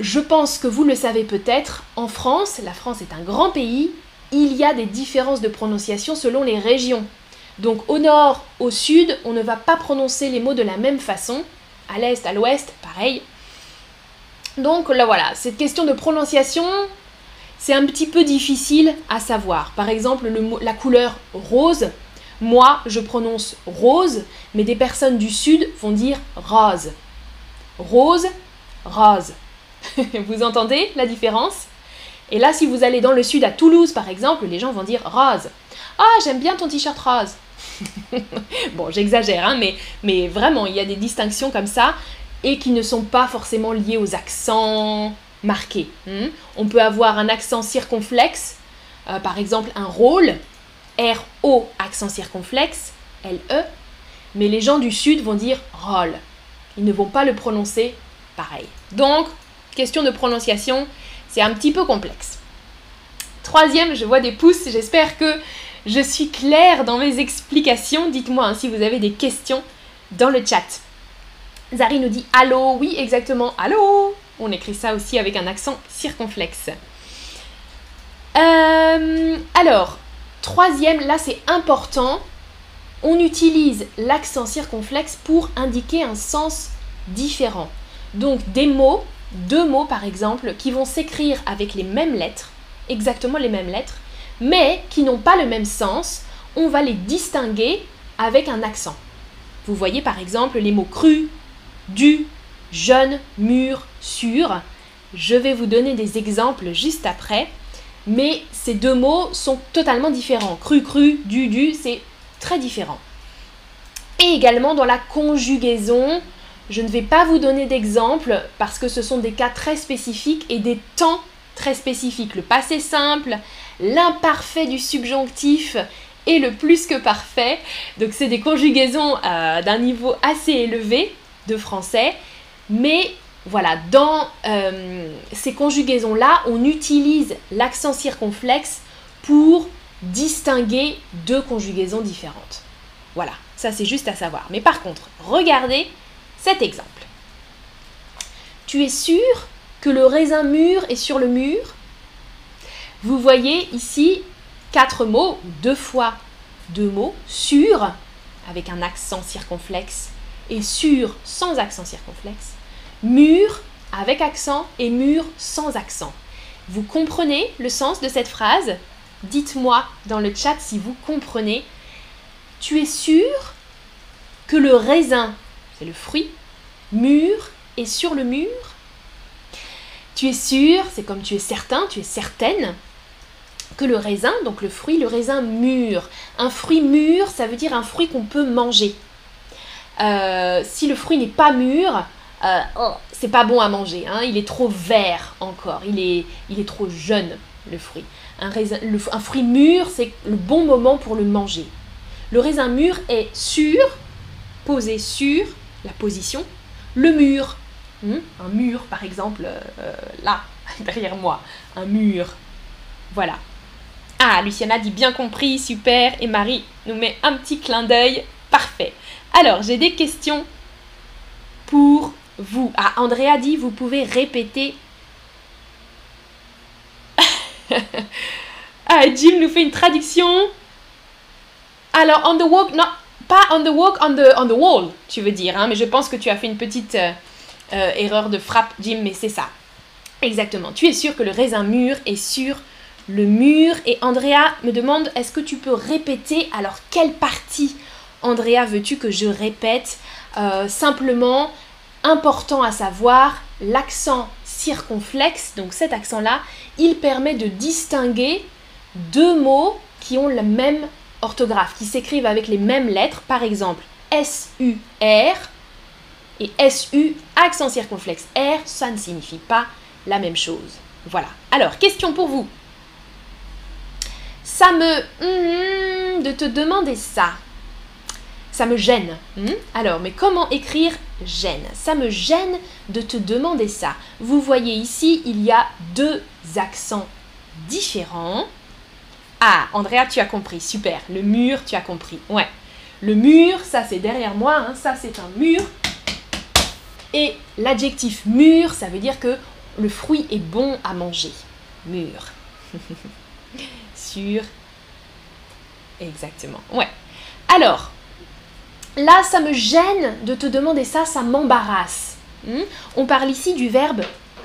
je 0.00 0.20
pense 0.20 0.58
que 0.58 0.66
vous 0.66 0.84
le 0.84 0.94
savez 0.94 1.24
peut-être, 1.24 1.84
en 1.96 2.08
France, 2.08 2.60
la 2.64 2.72
France 2.72 3.02
est 3.02 3.12
un 3.12 3.22
grand 3.22 3.50
pays, 3.50 3.90
il 4.32 4.54
y 4.54 4.64
a 4.64 4.72
des 4.72 4.86
différences 4.86 5.40
de 5.40 5.48
prononciation 5.48 6.14
selon 6.14 6.42
les 6.42 6.58
régions. 6.58 7.04
Donc 7.58 7.88
au 7.88 7.98
nord, 7.98 8.44
au 8.60 8.70
sud, 8.70 9.18
on 9.24 9.32
ne 9.32 9.42
va 9.42 9.56
pas 9.56 9.76
prononcer 9.76 10.30
les 10.30 10.40
mots 10.40 10.54
de 10.54 10.62
la 10.62 10.78
même 10.78 10.98
façon. 10.98 11.42
À 11.94 11.98
l'est, 11.98 12.24
à 12.26 12.32
l'ouest, 12.32 12.72
pareil. 12.82 13.22
Donc 14.56 14.88
là 14.88 15.04
voilà, 15.04 15.34
cette 15.34 15.56
question 15.56 15.84
de 15.84 15.92
prononciation, 15.92 16.64
c'est 17.58 17.74
un 17.74 17.84
petit 17.86 18.06
peu 18.06 18.24
difficile 18.24 18.94
à 19.08 19.20
savoir. 19.20 19.72
Par 19.76 19.88
exemple, 19.88 20.28
le 20.28 20.42
la 20.62 20.72
couleur 20.72 21.16
rose, 21.34 21.88
moi 22.40 22.80
je 22.86 23.00
prononce 23.00 23.56
rose, 23.66 24.24
mais 24.54 24.64
des 24.64 24.76
personnes 24.76 25.18
du 25.18 25.30
sud 25.30 25.68
vont 25.80 25.92
dire 25.92 26.18
rose. 26.36 26.90
Rose, 27.78 28.26
rose. 28.84 29.32
vous 30.26 30.42
entendez 30.42 30.90
la 30.96 31.06
différence? 31.06 31.66
Et 32.30 32.38
là, 32.38 32.52
si 32.52 32.66
vous 32.66 32.82
allez 32.82 33.00
dans 33.00 33.12
le 33.12 33.22
sud 33.22 33.44
à 33.44 33.50
Toulouse, 33.50 33.92
par 33.92 34.08
exemple, 34.08 34.46
les 34.46 34.58
gens 34.58 34.72
vont 34.72 34.84
dire 34.84 35.02
rose. 35.04 35.50
Ah, 35.98 36.18
j'aime 36.24 36.40
bien 36.40 36.56
ton 36.56 36.68
t-shirt 36.68 36.98
rose. 36.98 37.34
bon, 38.74 38.90
j'exagère, 38.90 39.46
hein, 39.46 39.56
mais, 39.58 39.76
mais 40.02 40.28
vraiment, 40.28 40.66
il 40.66 40.74
y 40.74 40.80
a 40.80 40.84
des 40.84 40.96
distinctions 40.96 41.50
comme 41.50 41.66
ça 41.66 41.94
et 42.42 42.58
qui 42.58 42.70
ne 42.70 42.82
sont 42.82 43.02
pas 43.02 43.28
forcément 43.28 43.72
liées 43.72 43.98
aux 43.98 44.14
accents 44.14 45.14
marqués. 45.42 45.88
Hmm. 46.06 46.28
On 46.56 46.66
peut 46.66 46.82
avoir 46.82 47.18
un 47.18 47.28
accent 47.28 47.62
circonflexe, 47.62 48.56
euh, 49.08 49.18
par 49.20 49.38
exemple 49.38 49.70
un 49.74 49.84
rôle, 49.84 50.34
R-O, 50.98 51.68
accent 51.78 52.08
circonflexe, 52.08 52.92
L-E, 53.24 53.62
mais 54.34 54.48
les 54.48 54.60
gens 54.60 54.78
du 54.78 54.90
sud 54.90 55.22
vont 55.22 55.34
dire 55.34 55.58
rôle. 55.72 56.14
Ils 56.78 56.84
ne 56.84 56.92
vont 56.92 57.06
pas 57.06 57.24
le 57.24 57.34
prononcer 57.34 57.94
pareil. 58.36 58.66
Donc, 58.92 59.26
question 59.74 60.02
de 60.02 60.10
prononciation, 60.10 60.86
c'est 61.28 61.42
un 61.42 61.54
petit 61.54 61.72
peu 61.72 61.84
complexe. 61.84 62.38
Troisième, 63.42 63.94
je 63.94 64.04
vois 64.04 64.20
des 64.20 64.32
pouces, 64.32 64.68
j'espère 64.68 65.18
que 65.18 65.40
je 65.86 66.00
suis 66.00 66.28
claire 66.28 66.84
dans 66.84 66.98
mes 66.98 67.18
explications. 67.18 68.08
Dites-moi 68.10 68.46
hein, 68.46 68.54
si 68.54 68.68
vous 68.68 68.82
avez 68.82 68.98
des 68.98 69.12
questions 69.12 69.62
dans 70.12 70.30
le 70.30 70.44
chat. 70.44 70.80
Zari 71.74 71.98
nous 71.98 72.08
dit 72.08 72.26
allô, 72.32 72.76
oui 72.78 72.94
exactement, 72.98 73.54
allô. 73.58 74.14
On 74.38 74.50
écrit 74.52 74.74
ça 74.74 74.94
aussi 74.94 75.18
avec 75.18 75.36
un 75.36 75.46
accent 75.46 75.78
circonflexe. 75.88 76.70
Euh, 78.36 79.36
alors, 79.54 79.98
troisième, 80.40 81.00
là 81.00 81.18
c'est 81.18 81.38
important, 81.46 82.20
on 83.02 83.18
utilise 83.18 83.86
l'accent 83.98 84.46
circonflexe 84.46 85.18
pour 85.24 85.50
indiquer 85.56 86.02
un 86.02 86.14
sens 86.14 86.70
différent. 87.08 87.68
Donc 88.14 88.40
des 88.52 88.66
mots, 88.66 89.04
deux 89.34 89.68
mots 89.68 89.84
par 89.84 90.04
exemple, 90.04 90.54
qui 90.58 90.70
vont 90.70 90.84
s'écrire 90.84 91.40
avec 91.46 91.74
les 91.74 91.84
mêmes 91.84 92.14
lettres, 92.14 92.50
exactement 92.88 93.38
les 93.38 93.48
mêmes 93.48 93.70
lettres, 93.70 93.98
mais 94.40 94.82
qui 94.90 95.02
n'ont 95.02 95.18
pas 95.18 95.36
le 95.36 95.46
même 95.46 95.64
sens, 95.64 96.22
on 96.56 96.68
va 96.68 96.82
les 96.82 96.92
distinguer 96.92 97.82
avec 98.18 98.48
un 98.48 98.62
accent. 98.62 98.96
Vous 99.66 99.74
voyez 99.74 100.02
par 100.02 100.18
exemple 100.18 100.58
les 100.58 100.72
mots 100.72 100.88
cru, 100.90 101.28
du, 101.88 102.26
jeune, 102.72 103.18
mûr, 103.38 103.86
sûr. 104.00 104.60
Je 105.14 105.34
vais 105.34 105.54
vous 105.54 105.66
donner 105.66 105.94
des 105.94 106.18
exemples 106.18 106.72
juste 106.72 107.06
après, 107.06 107.48
mais 108.06 108.42
ces 108.50 108.74
deux 108.74 108.94
mots 108.94 109.28
sont 109.32 109.58
totalement 109.72 110.10
différents. 110.10 110.56
Cru, 110.56 110.82
cru, 110.82 111.20
du, 111.24 111.48
du, 111.48 111.74
c'est 111.74 112.00
très 112.40 112.58
différent. 112.58 112.98
Et 114.18 114.34
également 114.34 114.74
dans 114.74 114.84
la 114.84 114.98
conjugaison, 114.98 116.20
je 116.70 116.82
ne 116.82 116.88
vais 116.88 117.02
pas 117.02 117.24
vous 117.24 117.38
donner 117.38 117.66
d'exemples 117.66 118.42
parce 118.58 118.78
que 118.78 118.88
ce 118.88 119.02
sont 119.02 119.18
des 119.18 119.32
cas 119.32 119.50
très 119.50 119.76
spécifiques 119.76 120.46
et 120.48 120.58
des 120.58 120.78
temps 120.96 121.20
très 121.54 121.74
spécifiques. 121.74 122.34
Le 122.34 122.42
passé 122.42 122.80
simple, 122.80 123.36
l'imparfait 123.80 124.66
du 124.66 124.78
subjonctif 124.78 125.76
et 126.26 126.38
le 126.38 126.52
plus 126.52 126.86
que 126.86 126.98
parfait. 126.98 127.58
Donc 127.98 128.10
c'est 128.12 128.28
des 128.28 128.40
conjugaisons 128.40 129.16
euh, 129.24 129.62
d'un 129.62 129.78
niveau 129.78 130.14
assez 130.22 130.52
élevé 130.52 131.14
de 131.48 131.56
français. 131.56 132.14
Mais 132.70 133.10
voilà, 133.46 133.76
dans 133.90 134.28
euh, 134.46 135.08
ces 135.32 135.52
conjugaisons-là, 135.52 136.42
on 136.46 136.64
utilise 136.64 137.34
l'accent 137.50 137.92
circonflexe 137.92 138.82
pour 139.22 139.68
distinguer 140.02 140.96
deux 141.26 141.42
conjugaisons 141.42 142.00
différentes. 142.00 142.62
Voilà, 143.14 143.32
ça 143.56 143.72
c'est 143.72 143.84
juste 143.84 144.08
à 144.08 144.14
savoir. 144.14 144.46
Mais 144.50 144.60
par 144.60 144.80
contre, 144.82 145.02
regardez 145.24 145.88
cet 146.42 146.60
exemple. 146.60 146.88
Tu 148.66 148.82
es 148.84 148.88
sûr 148.88 149.46
que 149.80 149.90
le 149.90 150.06
raisin 150.06 150.42
mûr 150.42 150.84
est 150.88 150.96
sur 150.96 151.18
le 151.18 151.28
mur? 151.28 151.74
Vous 153.04 153.18
voyez 153.18 153.68
ici 153.72 154.22
quatre 154.72 155.04
mots, 155.04 155.38
deux 155.62 155.74
fois 155.74 156.14
deux 156.70 156.90
mots, 156.90 157.14
sur 157.26 157.92
avec 158.48 158.70
un 158.70 158.82
accent 158.82 159.22
circonflexe 159.22 160.10
et 160.50 160.62
sur 160.62 161.14
sans 161.24 161.58
accent 161.58 161.84
circonflexe, 161.84 162.52
mûr 163.02 163.60
avec 163.92 164.20
accent 164.20 164.66
et 164.78 164.90
mûr 164.90 165.24
sans 165.38 165.76
accent. 165.76 166.12
Vous 166.68 166.82
comprenez 166.82 167.52
le 167.58 167.68
sens 167.68 168.00
de 168.00 168.08
cette 168.08 168.28
phrase? 168.28 168.76
Dites-moi 169.24 169.84
dans 170.06 170.18
le 170.18 170.34
chat 170.34 170.56
si 170.58 170.78
vous 170.78 170.96
comprenez. 171.06 171.64
Tu 172.60 172.80
es 172.80 172.86
sûr 172.86 173.54
que 174.46 174.56
le 174.56 174.74
raisin, 174.74 175.34
c'est 175.78 175.84
le 175.84 175.92
fruit, 175.92 176.28
mûr 176.92 177.50
est 177.76 177.86
sur 177.86 178.14
le 178.14 178.24
mur 178.24 178.48
Tu 180.14 180.28
es 180.28 180.32
sûr, 180.32 180.84
c'est 180.92 181.04
comme 181.04 181.22
tu 181.22 181.34
es 181.34 181.38
certain, 181.38 181.86
tu 181.88 182.00
es 182.00 182.04
certaine 182.04 182.74
que 183.76 183.84
le 183.84 183.96
raisin, 183.96 184.32
donc 184.44 184.62
le 184.62 184.68
fruit, 184.68 184.98
le 184.98 185.06
raisin 185.06 185.42
mûr. 185.42 186.08
Un 186.38 186.50
fruit 186.50 186.82
mûr, 186.82 187.28
ça 187.28 187.46
veut 187.46 187.56
dire 187.56 187.72
un 187.72 187.82
fruit 187.82 188.08
qu'on 188.08 188.24
peut 188.24 188.44
manger. 188.44 188.94
Euh, 190.00 190.62
si 190.64 190.86
le 190.86 190.94
fruit 190.94 191.18
n'est 191.18 191.26
pas 191.26 191.52
mûr, 191.52 192.04
euh, 192.44 192.60
oh, 192.78 192.92
c'est 193.12 193.28
pas 193.28 193.44
bon 193.44 193.60
à 193.60 193.68
manger. 193.68 194.06
Hein. 194.06 194.22
il 194.22 194.36
est 194.36 194.46
trop 194.46 194.68
vert 194.68 195.34
encore. 195.40 195.82
Il 195.86 195.98
est, 195.98 196.66
trop 196.66 196.88
jeune, 196.88 197.38
le 197.70 197.78
fruit. 197.78 198.04
Un, 198.40 198.50
un 198.50 199.20
fruit 199.20 199.42
mûr, 199.42 199.88
c'est 199.90 200.12
le 200.26 200.36
bon 200.36 200.64
moment 200.64 200.98
pour 200.98 201.14
le 201.14 201.24
manger. 201.24 201.66
Le 202.30 202.40
raisin 202.40 202.68
mûr 202.68 202.98
est 203.08 203.28
sur, 203.34 203.80
posé 204.64 204.98
sur 204.98 205.46
la 205.84 205.92
position, 205.92 206.44
le 206.94 207.12
mur. 207.12 207.56
Hmm, 208.02 208.18
un 208.40 208.48
mur, 208.48 208.82
par 208.82 209.04
exemple, 209.04 209.44
euh, 209.44 209.92
là, 210.22 210.42
derrière 210.80 211.16
moi. 211.16 211.40
Un 211.76 211.86
mur. 211.86 212.26
Voilà. 213.14 213.38
Ah, 214.18 214.40
Luciana 214.42 214.78
dit 214.78 214.90
bien 214.90 215.12
compris, 215.12 215.58
super. 215.58 216.14
Et 216.20 216.26
Marie 216.26 216.64
nous 216.86 216.94
met 216.94 217.16
un 217.22 217.34
petit 217.34 217.58
clin 217.58 217.82
d'œil. 217.84 218.24
Parfait. 218.50 218.92
Alors, 219.32 219.62
j'ai 219.62 219.78
des 219.78 219.92
questions 219.94 220.44
pour 221.66 222.12
vous. 222.38 222.72
Ah, 222.76 222.92
Andrea 222.96 223.38
dit, 223.38 223.56
vous 223.56 223.70
pouvez 223.70 224.04
répéter. 224.04 224.74
ah, 228.86 229.02
Jim 229.14 229.38
nous 229.40 229.48
fait 229.48 229.62
une 229.62 229.70
traduction. 229.70 230.28
Alors, 231.92 232.22
on 232.26 232.38
the 232.38 232.42
walk, 232.42 232.72
non, 232.74 232.86
pas 233.32 233.54
on 233.56 233.64
the 233.64 233.68
walk, 233.68 233.96
on 234.02 234.14
the, 234.14 234.52
wall, 234.52 234.90
tu 235.08 235.22
veux 235.22 235.32
dire, 235.32 235.58
hein, 235.58 235.66
mais 235.66 235.74
je 235.74 235.86
pense 235.86 236.10
que 236.10 236.16
tu 236.16 236.28
as 236.28 236.36
fait 236.36 236.48
une 236.48 236.58
petite 236.58 236.94
euh, 236.96 237.12
euh, 237.72 237.90
erreur 237.96 238.28
de 238.28 238.38
frappe, 238.38 238.74
Jim, 238.78 238.98
mais 239.02 239.14
c'est 239.14 239.30
ça. 239.30 239.48
Exactement. 240.20 240.70
Tu 240.72 240.86
es 240.86 240.92
sûr 240.92 241.16
que 241.16 241.22
le 241.22 241.30
raisin 241.30 241.62
mûr 241.62 241.96
est 242.04 242.16
sur 242.16 242.56
le 243.08 243.24
mur. 243.24 243.74
Et 243.86 243.96
Andrea 244.02 244.52
me 244.64 244.70
demande 244.70 245.10
est-ce 245.14 245.32
que 245.32 245.40
tu 245.40 245.56
peux 245.56 245.72
répéter 245.72 246.50
alors 246.56 246.76
quelle 246.90 247.14
partie 247.14 247.74
Andrea 248.20 248.66
veux-tu 248.66 248.98
que 248.98 249.10
je 249.10 249.26
répète 249.26 249.98
euh, 250.36 250.68
Simplement, 250.68 251.50
important 252.04 252.62
à 252.62 252.70
savoir, 252.70 253.40
l'accent 253.62 254.28
circonflexe, 254.44 255.54
donc 255.56 255.72
cet 255.72 255.94
accent-là, 255.94 256.40
il 256.76 256.96
permet 256.96 257.34
de 257.34 257.46
distinguer 257.46 258.44
deux 258.94 259.40
mots 259.40 259.78
qui 260.00 260.18
ont 260.18 260.28
la 260.28 260.42
même 260.42 260.86
orthographe, 261.22 261.74
qui 261.78 261.86
s'écrivent 261.86 262.26
avec 262.26 262.48
les 262.48 262.58
mêmes 262.58 262.88
lettres, 262.88 263.22
par 263.22 263.42
exemple 263.42 263.82
S-U-R 264.10 265.36
et 266.40 266.50
S-U, 266.58 267.14
accent 267.36 267.68
circonflexe 267.68 268.26
R, 268.36 268.60
ça 268.64 268.90
ne 268.90 268.96
signifie 268.96 269.38
pas 269.38 269.66
la 270.06 270.18
même 270.18 270.36
chose. 270.36 270.78
Voilà. 271.06 271.28
Alors, 271.50 271.78
question 271.78 272.12
pour 272.12 272.28
vous. 272.28 272.46
Ça 274.44 274.72
me... 274.72 276.18
Hmm, 276.18 276.22
de 276.22 276.32
te 276.32 276.44
demander 276.44 276.96
ça. 276.96 277.30
Ça 278.50 278.66
me 278.66 278.76
gêne. 278.76 279.16
Hmm? 279.36 279.54
Alors, 279.74 280.00
mais 280.00 280.10
comment 280.10 280.48
écrire 280.50 280.92
gêne? 281.24 281.64
Ça 281.72 281.94
me 281.94 282.10
gêne 282.10 282.58
de 282.88 283.00
te 283.00 283.16
demander 283.16 283.68
ça. 283.68 283.94
Vous 284.20 284.40
voyez 284.40 284.74
ici, 284.74 285.22
il 285.24 285.42
y 285.42 285.50
a 285.50 285.66
deux 285.94 286.22
accents 286.56 287.06
différents. 287.68 288.46
Ah, 289.44 289.66
Andrea, 289.72 290.06
tu 290.06 290.20
as 290.20 290.24
compris. 290.24 290.60
Super. 290.60 291.00
Le 291.10 291.20
mur, 291.20 291.64
tu 291.66 291.74
as 291.74 291.80
compris. 291.80 292.20
Ouais. 292.28 292.46
Le 293.00 293.16
mur, 293.16 293.58
ça 293.64 293.82
c'est 293.82 293.98
derrière 293.98 294.36
moi. 294.36 294.54
Hein. 294.54 294.74
Ça 294.76 294.94
c'est 294.94 295.18
un 295.18 295.28
mur. 295.36 295.60
Et 297.12 297.34
l'adjectif 297.58 298.22
mûr, 298.24 298.72
ça 298.72 298.86
veut 298.86 299.00
dire 299.00 299.18
que 299.18 299.36
le 299.80 299.88
fruit 299.88 300.28
est 300.30 300.38
bon 300.38 300.78
à 300.84 300.94
manger. 300.94 301.32
Mûr. 301.86 302.28
Sur. 303.96 304.44
Exactement. 306.00 306.60
Ouais. 306.72 306.88
Alors, 307.52 307.90
là, 308.96 309.24
ça 309.24 309.40
me 309.40 309.52
gêne 309.52 310.24
de 310.24 310.36
te 310.36 310.46
demander 310.46 310.84
ça, 310.84 311.04
ça 311.04 311.22
m'embarrasse. 311.22 312.16
Hmm? 312.46 312.62
On 312.96 313.06
parle 313.06 313.30
ici 313.30 313.54
du 313.54 313.68
verbe 313.68 314.02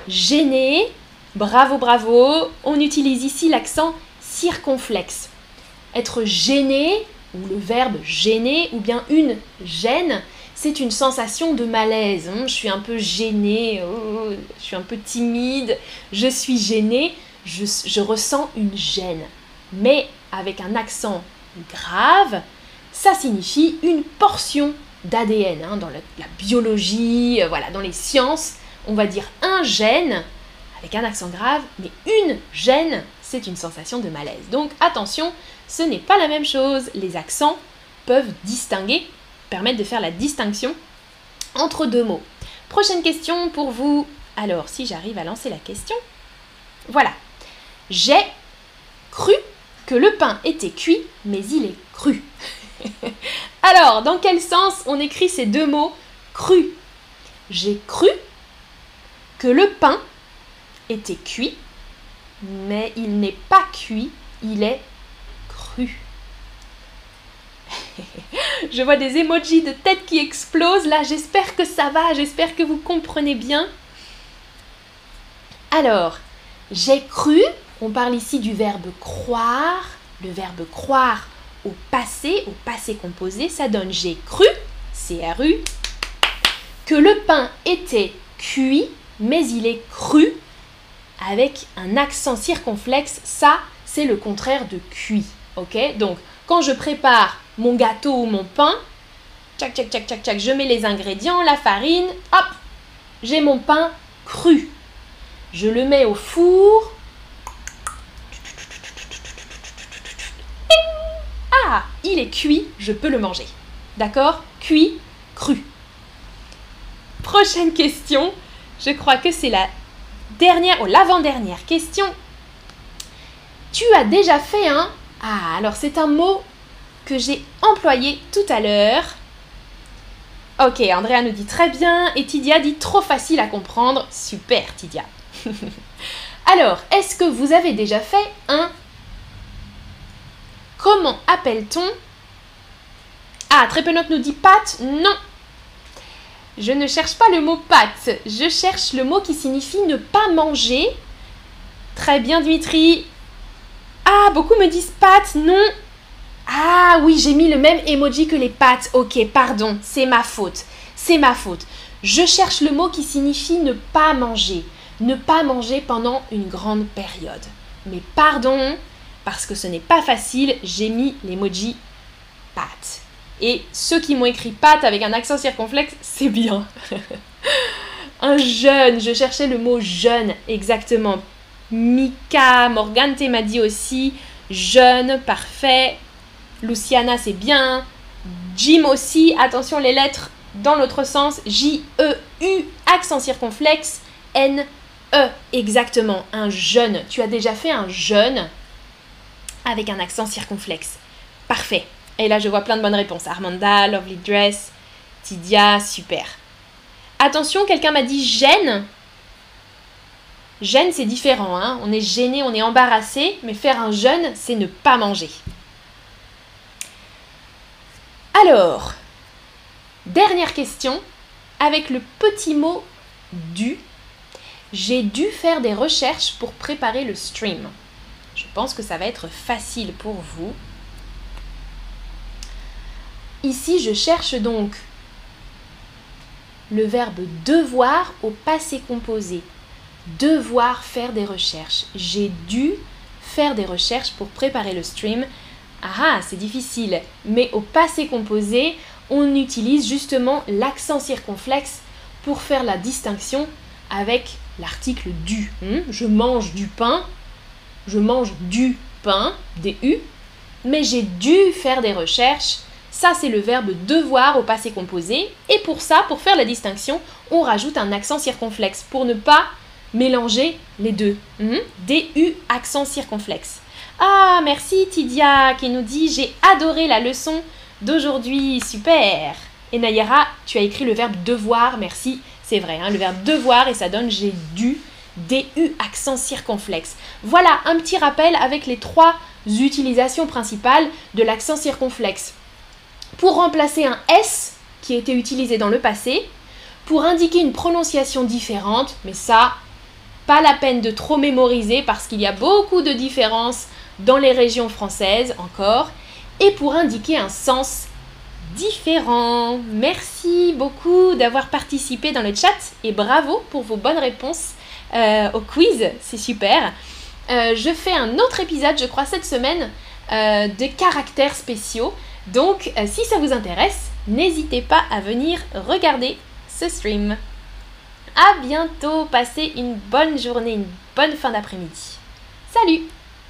gêner 0.08 0.88
Bravo, 1.36 1.78
bravo. 1.78 2.48
On 2.64 2.80
utilise 2.80 3.22
ici 3.22 3.48
l'accent 3.48 3.94
circonflexe. 4.38 5.30
Être 5.94 6.24
gêné, 6.24 7.04
ou 7.34 7.46
le 7.48 7.56
verbe 7.56 7.96
gêner, 8.04 8.68
ou 8.72 8.80
bien 8.80 9.04
une 9.10 9.36
gêne, 9.64 10.22
c'est 10.54 10.80
une 10.80 10.90
sensation 10.90 11.54
de 11.54 11.64
malaise. 11.64 12.28
Hein. 12.28 12.46
Je 12.46 12.52
suis 12.52 12.68
un 12.68 12.80
peu 12.80 12.98
gêné, 12.98 13.82
oh, 13.84 14.30
je 14.58 14.62
suis 14.62 14.76
un 14.76 14.82
peu 14.82 14.98
timide, 14.98 15.76
je 16.12 16.28
suis 16.28 16.58
gêné, 16.58 17.14
je, 17.44 18.00
ressens 18.00 18.50
une 18.56 18.76
gêne. 18.76 19.22
Mais 19.72 20.08
avec 20.32 20.60
un 20.60 20.74
accent 20.76 21.22
grave, 21.72 22.42
ça 22.92 23.14
signifie 23.14 23.76
une 23.82 24.02
portion 24.02 24.72
d'ADN. 25.04 25.62
Hein. 25.64 25.76
Dans 25.76 25.90
la, 25.90 26.00
biologie, 26.38 27.42
euh, 27.42 27.48
voilà, 27.48 27.70
dans 27.70 27.80
les 27.80 27.92
sciences, 27.92 28.54
on 28.86 28.94
va 28.94 29.06
dire 29.06 29.24
un 29.42 29.62
gène 29.62 30.24
avec 30.78 30.94
un 30.94 31.04
accent 31.04 31.28
grave, 31.28 31.62
mais 31.78 31.90
une 32.06 32.38
gêne, 32.52 33.02
c'est 33.28 33.46
une 33.46 33.56
sensation 33.56 33.98
de 33.98 34.08
malaise. 34.08 34.48
Donc 34.50 34.70
attention, 34.80 35.32
ce 35.68 35.82
n'est 35.82 35.98
pas 35.98 36.16
la 36.16 36.28
même 36.28 36.44
chose. 36.44 36.90
Les 36.94 37.16
accents 37.16 37.58
peuvent 38.06 38.32
distinguer 38.44 39.06
permettre 39.50 39.78
de 39.78 39.84
faire 39.84 40.00
la 40.00 40.10
distinction 40.10 40.74
entre 41.54 41.86
deux 41.86 42.04
mots. 42.04 42.22
Prochaine 42.68 43.02
question 43.02 43.48
pour 43.50 43.70
vous. 43.70 44.06
Alors, 44.36 44.68
si 44.68 44.86
j'arrive 44.86 45.18
à 45.18 45.24
lancer 45.24 45.50
la 45.50 45.56
question. 45.56 45.96
Voilà. 46.88 47.12
J'ai 47.90 48.20
cru 49.10 49.32
que 49.86 49.94
le 49.94 50.14
pain 50.16 50.38
était 50.44 50.70
cuit, 50.70 51.00
mais 51.24 51.44
il 51.44 51.66
est 51.66 51.92
cru. 51.92 52.22
Alors, 53.62 54.02
dans 54.02 54.18
quel 54.18 54.40
sens 54.40 54.82
on 54.86 55.00
écrit 55.00 55.28
ces 55.28 55.46
deux 55.46 55.66
mots 55.66 55.94
cru? 56.34 56.68
J'ai 57.50 57.80
cru 57.86 58.08
que 59.38 59.48
le 59.48 59.70
pain 59.80 59.98
était 60.88 61.16
cuit, 61.16 61.56
mais 62.42 62.92
il 62.96 63.18
n'est 63.20 63.36
pas 63.48 63.66
cuit, 63.72 64.10
il 64.42 64.62
est 64.62 64.80
cru. 65.48 65.98
Je 68.72 68.82
vois 68.82 68.96
des 68.96 69.16
emojis 69.16 69.62
de 69.62 69.72
tête 69.72 70.04
qui 70.06 70.18
explosent. 70.18 70.86
Là, 70.86 71.02
j'espère 71.02 71.56
que 71.56 71.64
ça 71.64 71.90
va, 71.90 72.14
j'espère 72.14 72.54
que 72.56 72.62
vous 72.62 72.78
comprenez 72.78 73.34
bien. 73.34 73.66
Alors, 75.70 76.18
j'ai 76.70 77.02
cru, 77.04 77.42
on 77.80 77.90
parle 77.90 78.14
ici 78.14 78.40
du 78.40 78.52
verbe 78.52 78.90
croire. 79.00 79.88
Le 80.22 80.30
verbe 80.30 80.68
croire 80.70 81.28
au 81.64 81.74
passé, 81.90 82.42
au 82.46 82.54
passé 82.64 82.94
composé, 82.94 83.48
ça 83.48 83.68
donne 83.68 83.92
j'ai 83.92 84.16
cru, 84.26 84.46
C-R-U, 84.92 85.56
que 86.86 86.94
le 86.94 87.20
pain 87.26 87.50
était 87.64 88.12
cuit, 88.38 88.86
mais 89.20 89.46
il 89.48 89.66
est 89.66 89.82
cru 89.90 90.32
avec 91.26 91.66
un 91.76 91.96
accent 91.96 92.36
circonflexe. 92.36 93.20
Ça, 93.24 93.58
c'est 93.84 94.04
le 94.04 94.16
contraire 94.16 94.66
de 94.68 94.78
cuit. 94.90 95.26
Ok? 95.56 95.76
Donc, 95.98 96.18
quand 96.46 96.62
je 96.62 96.72
prépare 96.72 97.38
mon 97.56 97.74
gâteau 97.74 98.22
ou 98.22 98.26
mon 98.26 98.44
pain, 98.44 98.74
tchac, 99.58 99.74
tchac, 99.74 99.90
tchac, 99.90 100.06
tchac, 100.06 100.22
tchac, 100.22 100.38
je 100.38 100.52
mets 100.52 100.66
les 100.66 100.84
ingrédients, 100.84 101.42
la 101.42 101.56
farine, 101.56 102.06
hop, 102.32 102.46
j'ai 103.22 103.40
mon 103.40 103.58
pain 103.58 103.90
cru. 104.24 104.68
Je 105.52 105.68
le 105.68 105.84
mets 105.84 106.04
au 106.04 106.14
four. 106.14 106.92
Ah, 111.66 111.84
il 112.04 112.18
est 112.18 112.30
cuit, 112.30 112.66
je 112.78 112.92
peux 112.92 113.08
le 113.08 113.18
manger. 113.18 113.46
D'accord? 113.96 114.44
Cuit, 114.60 114.98
cru. 115.34 115.64
Prochaine 117.22 117.72
question. 117.72 118.32
Je 118.80 118.90
crois 118.90 119.16
que 119.16 119.32
c'est 119.32 119.50
la 119.50 119.66
dernière 120.38 120.80
ou 120.80 120.86
l'avant-dernière 120.86 121.64
question. 121.66 122.06
Tu 123.72 123.84
as 123.94 124.04
déjà 124.04 124.38
fait 124.38 124.68
un 124.68 124.90
ah, 125.20 125.56
alors 125.56 125.74
c'est 125.74 125.98
un 125.98 126.06
mot 126.06 126.42
que 127.04 127.18
j'ai 127.18 127.44
employé 127.62 128.20
tout 128.32 128.52
à 128.52 128.60
l'heure. 128.60 129.04
Ok, 130.60 130.80
Andrea 130.80 131.22
nous 131.22 131.30
dit 131.30 131.44
très 131.44 131.70
bien 131.70 132.12
et 132.14 132.26
Tidia 132.26 132.58
dit 132.60 132.74
trop 132.74 133.00
facile 133.00 133.40
à 133.40 133.46
comprendre. 133.46 134.06
Super, 134.10 134.74
Tidia. 134.76 135.04
alors, 136.46 136.78
est-ce 136.90 137.16
que 137.16 137.24
vous 137.24 137.52
avez 137.52 137.72
déjà 137.72 138.00
fait 138.00 138.32
un 138.48 138.70
Comment 140.76 141.18
appelle-t-on? 141.26 141.88
Ah, 143.50 143.66
Trépenote 143.68 144.10
nous 144.10 144.18
dit 144.18 144.32
pâte. 144.32 144.78
Non. 144.80 145.14
Je 146.60 146.72
ne 146.72 146.86
cherche 146.88 147.14
pas 147.14 147.28
le 147.32 147.40
mot 147.40 147.56
pâte. 147.56 148.18
Je 148.26 148.48
cherche 148.48 148.92
le 148.92 149.04
mot 149.04 149.20
qui 149.20 149.34
signifie 149.34 149.80
ne 149.86 149.96
pas 149.96 150.28
manger. 150.34 150.88
Très 151.94 152.18
bien, 152.18 152.40
Dimitri. 152.40 153.06
Ah, 154.04 154.30
beaucoup 154.34 154.54
me 154.58 154.66
disent 154.66 154.92
pâtes, 154.98 155.36
non. 155.36 155.64
Ah 156.48 156.98
oui, 157.02 157.18
j'ai 157.18 157.34
mis 157.34 157.48
le 157.48 157.58
même 157.58 157.80
emoji 157.86 158.26
que 158.26 158.34
les 158.34 158.48
pâtes. 158.48 158.90
Ok, 158.92 159.18
pardon, 159.32 159.78
c'est 159.82 160.06
ma 160.06 160.22
faute. 160.22 160.64
C'est 160.96 161.18
ma 161.18 161.34
faute. 161.34 161.66
Je 162.02 162.26
cherche 162.26 162.60
le 162.60 162.72
mot 162.72 162.88
qui 162.88 163.02
signifie 163.02 163.58
ne 163.58 163.72
pas 163.72 164.14
manger. 164.14 164.64
Ne 165.00 165.14
pas 165.14 165.44
manger 165.44 165.80
pendant 165.80 166.22
une 166.32 166.48
grande 166.48 166.86
période. 166.88 167.44
Mais 167.86 168.02
pardon, 168.16 168.76
parce 169.24 169.46
que 169.46 169.54
ce 169.54 169.68
n'est 169.68 169.78
pas 169.78 170.02
facile, 170.02 170.56
j'ai 170.64 170.88
mis 170.88 171.14
l'emoji 171.22 171.76
pâtes. 172.54 173.02
Et 173.40 173.62
ceux 173.72 174.00
qui 174.00 174.14
m'ont 174.14 174.26
écrit 174.26 174.50
pâtes 174.50 174.84
avec 174.84 175.02
un 175.02 175.12
accent 175.12 175.38
circonflexe, 175.38 175.94
c'est 176.00 176.28
bien. 176.28 176.66
un 178.20 178.36
jeune, 178.36 179.00
je 179.00 179.14
cherchais 179.14 179.46
le 179.46 179.58
mot 179.58 179.80
jeune, 179.80 180.34
exactement. 180.48 181.18
Mika 181.70 182.68
Morgante 182.68 183.20
m'a 183.22 183.42
dit 183.42 183.60
aussi 183.60 184.14
jeune, 184.50 185.20
parfait. 185.20 185.96
Luciana, 186.62 187.18
c'est 187.18 187.32
bien. 187.32 187.84
Jim 188.56 188.84
aussi, 188.86 189.34
attention 189.38 189.78
les 189.78 189.92
lettres 189.92 190.30
dans 190.56 190.74
l'autre 190.74 191.04
sens. 191.04 191.40
J-E-U, 191.46 192.64
accent 192.92 193.20
circonflexe. 193.20 194.00
N-E, 194.34 195.28
exactement, 195.52 196.24
un 196.32 196.50
jeune. 196.50 197.02
Tu 197.08 197.22
as 197.22 197.26
déjà 197.26 197.54
fait 197.54 197.70
un 197.70 197.88
jeune 197.88 198.48
avec 199.64 199.88
un 199.90 200.00
accent 200.00 200.26
circonflexe. 200.26 200.98
Parfait. 201.46 201.84
Et 202.18 202.28
là, 202.28 202.38
je 202.38 202.48
vois 202.48 202.62
plein 202.62 202.76
de 202.76 202.82
bonnes 202.82 202.94
réponses. 202.94 203.26
Armanda, 203.26 203.86
Lovely 203.86 204.16
Dress, 204.16 204.72
Tidia, 205.22 205.78
super. 205.80 206.26
Attention, 207.18 207.64
quelqu'un 207.64 207.92
m'a 207.92 208.02
dit 208.02 208.24
gêne. 208.24 208.84
Gêne, 210.60 210.92
c'est 210.92 211.04
différent. 211.04 211.56
Hein. 211.56 211.78
on 211.82 211.92
est 211.92 212.00
gêné, 212.00 212.42
on 212.42 212.52
est 212.52 212.62
embarrassé, 212.62 213.38
mais 213.44 213.54
faire 213.54 213.80
un 213.80 213.92
jeûne, 213.92 214.32
c'est 214.34 214.56
ne 214.56 214.66
pas 214.66 214.96
manger. 214.96 215.30
Alors, 218.42 218.94
dernière 220.06 220.54
question, 220.54 221.00
avec 221.60 221.90
le 221.90 222.00
petit 222.18 222.54
mot 222.54 222.84
dû, 223.32 223.78
j'ai 224.72 225.02
dû 225.02 225.26
faire 225.26 225.60
des 225.60 225.74
recherches 225.74 226.34
pour 226.38 226.52
préparer 226.52 227.04
le 227.04 227.14
stream. 227.14 227.68
Je 228.34 228.44
pense 228.54 228.74
que 228.74 228.82
ça 228.82 228.98
va 228.98 229.06
être 229.06 229.28
facile 229.28 229.92
pour 229.92 230.14
vous. 230.14 230.52
Ici, 233.44 233.80
je 233.80 233.94
cherche 233.94 234.34
donc 234.34 234.76
le 236.70 236.84
verbe 236.84 237.20
devoir 237.44 238.12
au 238.22 238.30
passé 238.30 238.82
composé 238.86 239.42
devoir 240.18 240.82
faire 240.84 241.12
des 241.12 241.24
recherches. 241.24 241.84
J'ai 241.94 242.30
dû 242.48 242.72
faire 243.20 243.54
des 243.54 243.64
recherches 243.64 244.12
pour 244.12 244.28
préparer 244.28 244.72
le 244.72 244.82
stream. 244.82 245.26
Ah, 245.82 246.20
c'est 246.26 246.38
difficile. 246.38 247.00
Mais 247.24 247.50
au 247.52 247.60
passé 247.60 248.06
composé, 248.06 248.76
on 249.10 249.34
utilise 249.34 249.88
justement 249.88 250.42
l'accent 250.48 251.00
circonflexe 251.00 251.80
pour 252.22 252.40
faire 252.40 252.62
la 252.62 252.76
distinction 252.76 253.46
avec 253.90 254.36
l'article 254.58 255.10
du. 255.24 255.52
Hmm? 255.62 255.80
Je 255.90 256.06
mange 256.06 256.54
du 256.54 256.66
pain. 256.66 257.04
Je 257.86 257.98
mange 257.98 258.32
du 258.40 258.76
pain, 259.02 259.34
des 259.58 259.76
U. 259.82 259.96
Mais 260.64 260.82
j'ai 260.82 261.02
dû 261.02 261.52
faire 261.52 261.80
des 261.80 261.92
recherches. 261.92 262.58
Ça, 262.98 263.12
c'est 263.14 263.28
le 263.28 263.38
verbe 263.38 263.70
devoir 263.86 264.40
au 264.40 264.42
passé 264.42 264.72
composé. 264.72 265.28
Et 265.48 265.60
pour 265.60 265.80
ça, 265.80 266.04
pour 266.08 266.20
faire 266.20 266.34
la 266.34 266.44
distinction, 266.44 267.00
on 267.30 267.42
rajoute 267.42 267.76
un 267.76 267.92
accent 267.92 268.18
circonflexe 268.18 268.84
pour 268.90 269.04
ne 269.04 269.14
pas 269.14 269.44
mélanger 269.94 270.58
les 270.80 270.90
deux. 270.90 271.16
Mhm. 271.38 271.60
D-U 271.86 272.34
accent 272.48 272.84
circonflexe. 272.84 273.60
Ah, 274.00 274.40
merci 274.42 274.88
Tidia 274.90 275.54
qui 275.54 275.68
nous 275.68 275.82
dit 275.82 276.12
J'ai 276.12 276.34
adoré 276.52 276.88
la 276.88 276.98
leçon 276.98 277.40
d'aujourd'hui, 277.82 278.60
super. 278.68 279.36
Et 279.70 279.78
Nayara, 279.78 280.26
tu 280.44 280.58
as 280.58 280.62
écrit 280.62 280.84
le 280.84 280.92
verbe 280.92 281.22
devoir, 281.24 281.78
merci, 281.78 282.20
c'est 282.42 282.58
vrai, 282.58 282.80
hein, 282.82 282.90
le 282.90 282.98
verbe 282.98 283.22
devoir 283.22 283.68
et 283.68 283.74
ça 283.74 283.88
donne 283.88 284.10
j'ai 284.10 284.34
dû, 284.56 284.76
D-U 285.16 285.72
accent 285.78 286.16
circonflexe. 286.16 286.96
Voilà 287.22 287.60
un 287.64 287.76
petit 287.76 287.96
rappel 287.96 288.34
avec 288.34 288.66
les 288.66 288.78
trois 288.78 289.14
utilisations 289.46 290.26
principales 290.26 290.88
de 291.14 291.22
l'accent 291.22 291.54
circonflexe. 291.54 292.34
Pour 293.18 293.34
remplacer 293.34 293.84
un 293.84 293.98
S 294.20 294.56
qui 294.80 294.94
était 294.94 295.12
utilisé 295.12 295.58
dans 295.58 295.68
le 295.68 295.78
passé, 295.78 296.26
pour 296.86 297.04
indiquer 297.04 297.40
une 297.40 297.52
prononciation 297.52 298.24
différente, 298.24 298.96
mais 299.04 299.12
ça, 299.12 299.54
Pas 300.26 300.42
la 300.42 300.54
peine 300.54 300.82
de 300.82 300.90
trop 300.90 301.16
mémoriser 301.16 301.82
parce 301.82 302.06
qu'il 302.06 302.20
y 302.20 302.26
a 302.26 302.32
beaucoup 302.32 302.82
de 302.82 302.92
différences 302.92 303.66
dans 303.98 304.18
les 304.18 304.32
régions 304.32 304.68
françaises 304.68 305.34
encore. 305.38 305.90
Et 306.38 306.50
pour 306.50 306.74
indiquer 306.74 307.16
un 307.16 307.30
sens 307.30 307.88
différent. 308.54 309.58
Merci 309.72 310.54
beaucoup 310.56 311.14
d'avoir 311.14 311.48
participé 311.48 312.12
dans 312.12 312.22
le 312.22 312.34
chat 312.34 312.58
et 312.84 312.92
bravo 312.92 313.42
pour 313.50 313.62
vos 313.62 313.76
bonnes 313.76 313.98
réponses 313.98 314.52
euh, 314.94 315.30
au 315.32 315.40
quiz, 315.40 315.90
c'est 316.00 316.16
super. 316.16 316.72
Euh, 317.30 317.54
je 317.54 317.70
fais 317.70 317.92
un 317.92 318.14
autre 318.14 318.40
épisode, 318.40 318.78
je 318.78 318.86
crois, 318.86 319.04
cette 319.04 319.24
semaine 319.24 319.70
euh, 320.12 320.48
de 320.48 320.66
caractères 320.66 321.34
spéciaux. 321.34 321.92
Donc, 322.32 322.72
si 322.86 323.04
ça 323.04 323.18
vous 323.18 323.32
intéresse, 323.32 323.90
n'hésitez 324.06 324.62
pas 324.62 324.82
à 324.90 325.00
venir 325.00 325.40
regarder 325.54 326.18
ce 326.48 326.68
stream. 326.68 327.16
À 328.16 328.40
bientôt, 328.42 329.06
passez 329.06 329.52
une 329.56 329.74
bonne 329.74 330.18
journée, 330.18 330.54
une 330.54 330.66
bonne 330.96 331.12
fin 331.12 331.30
d'après-midi. 331.30 331.98
Salut 332.52 332.82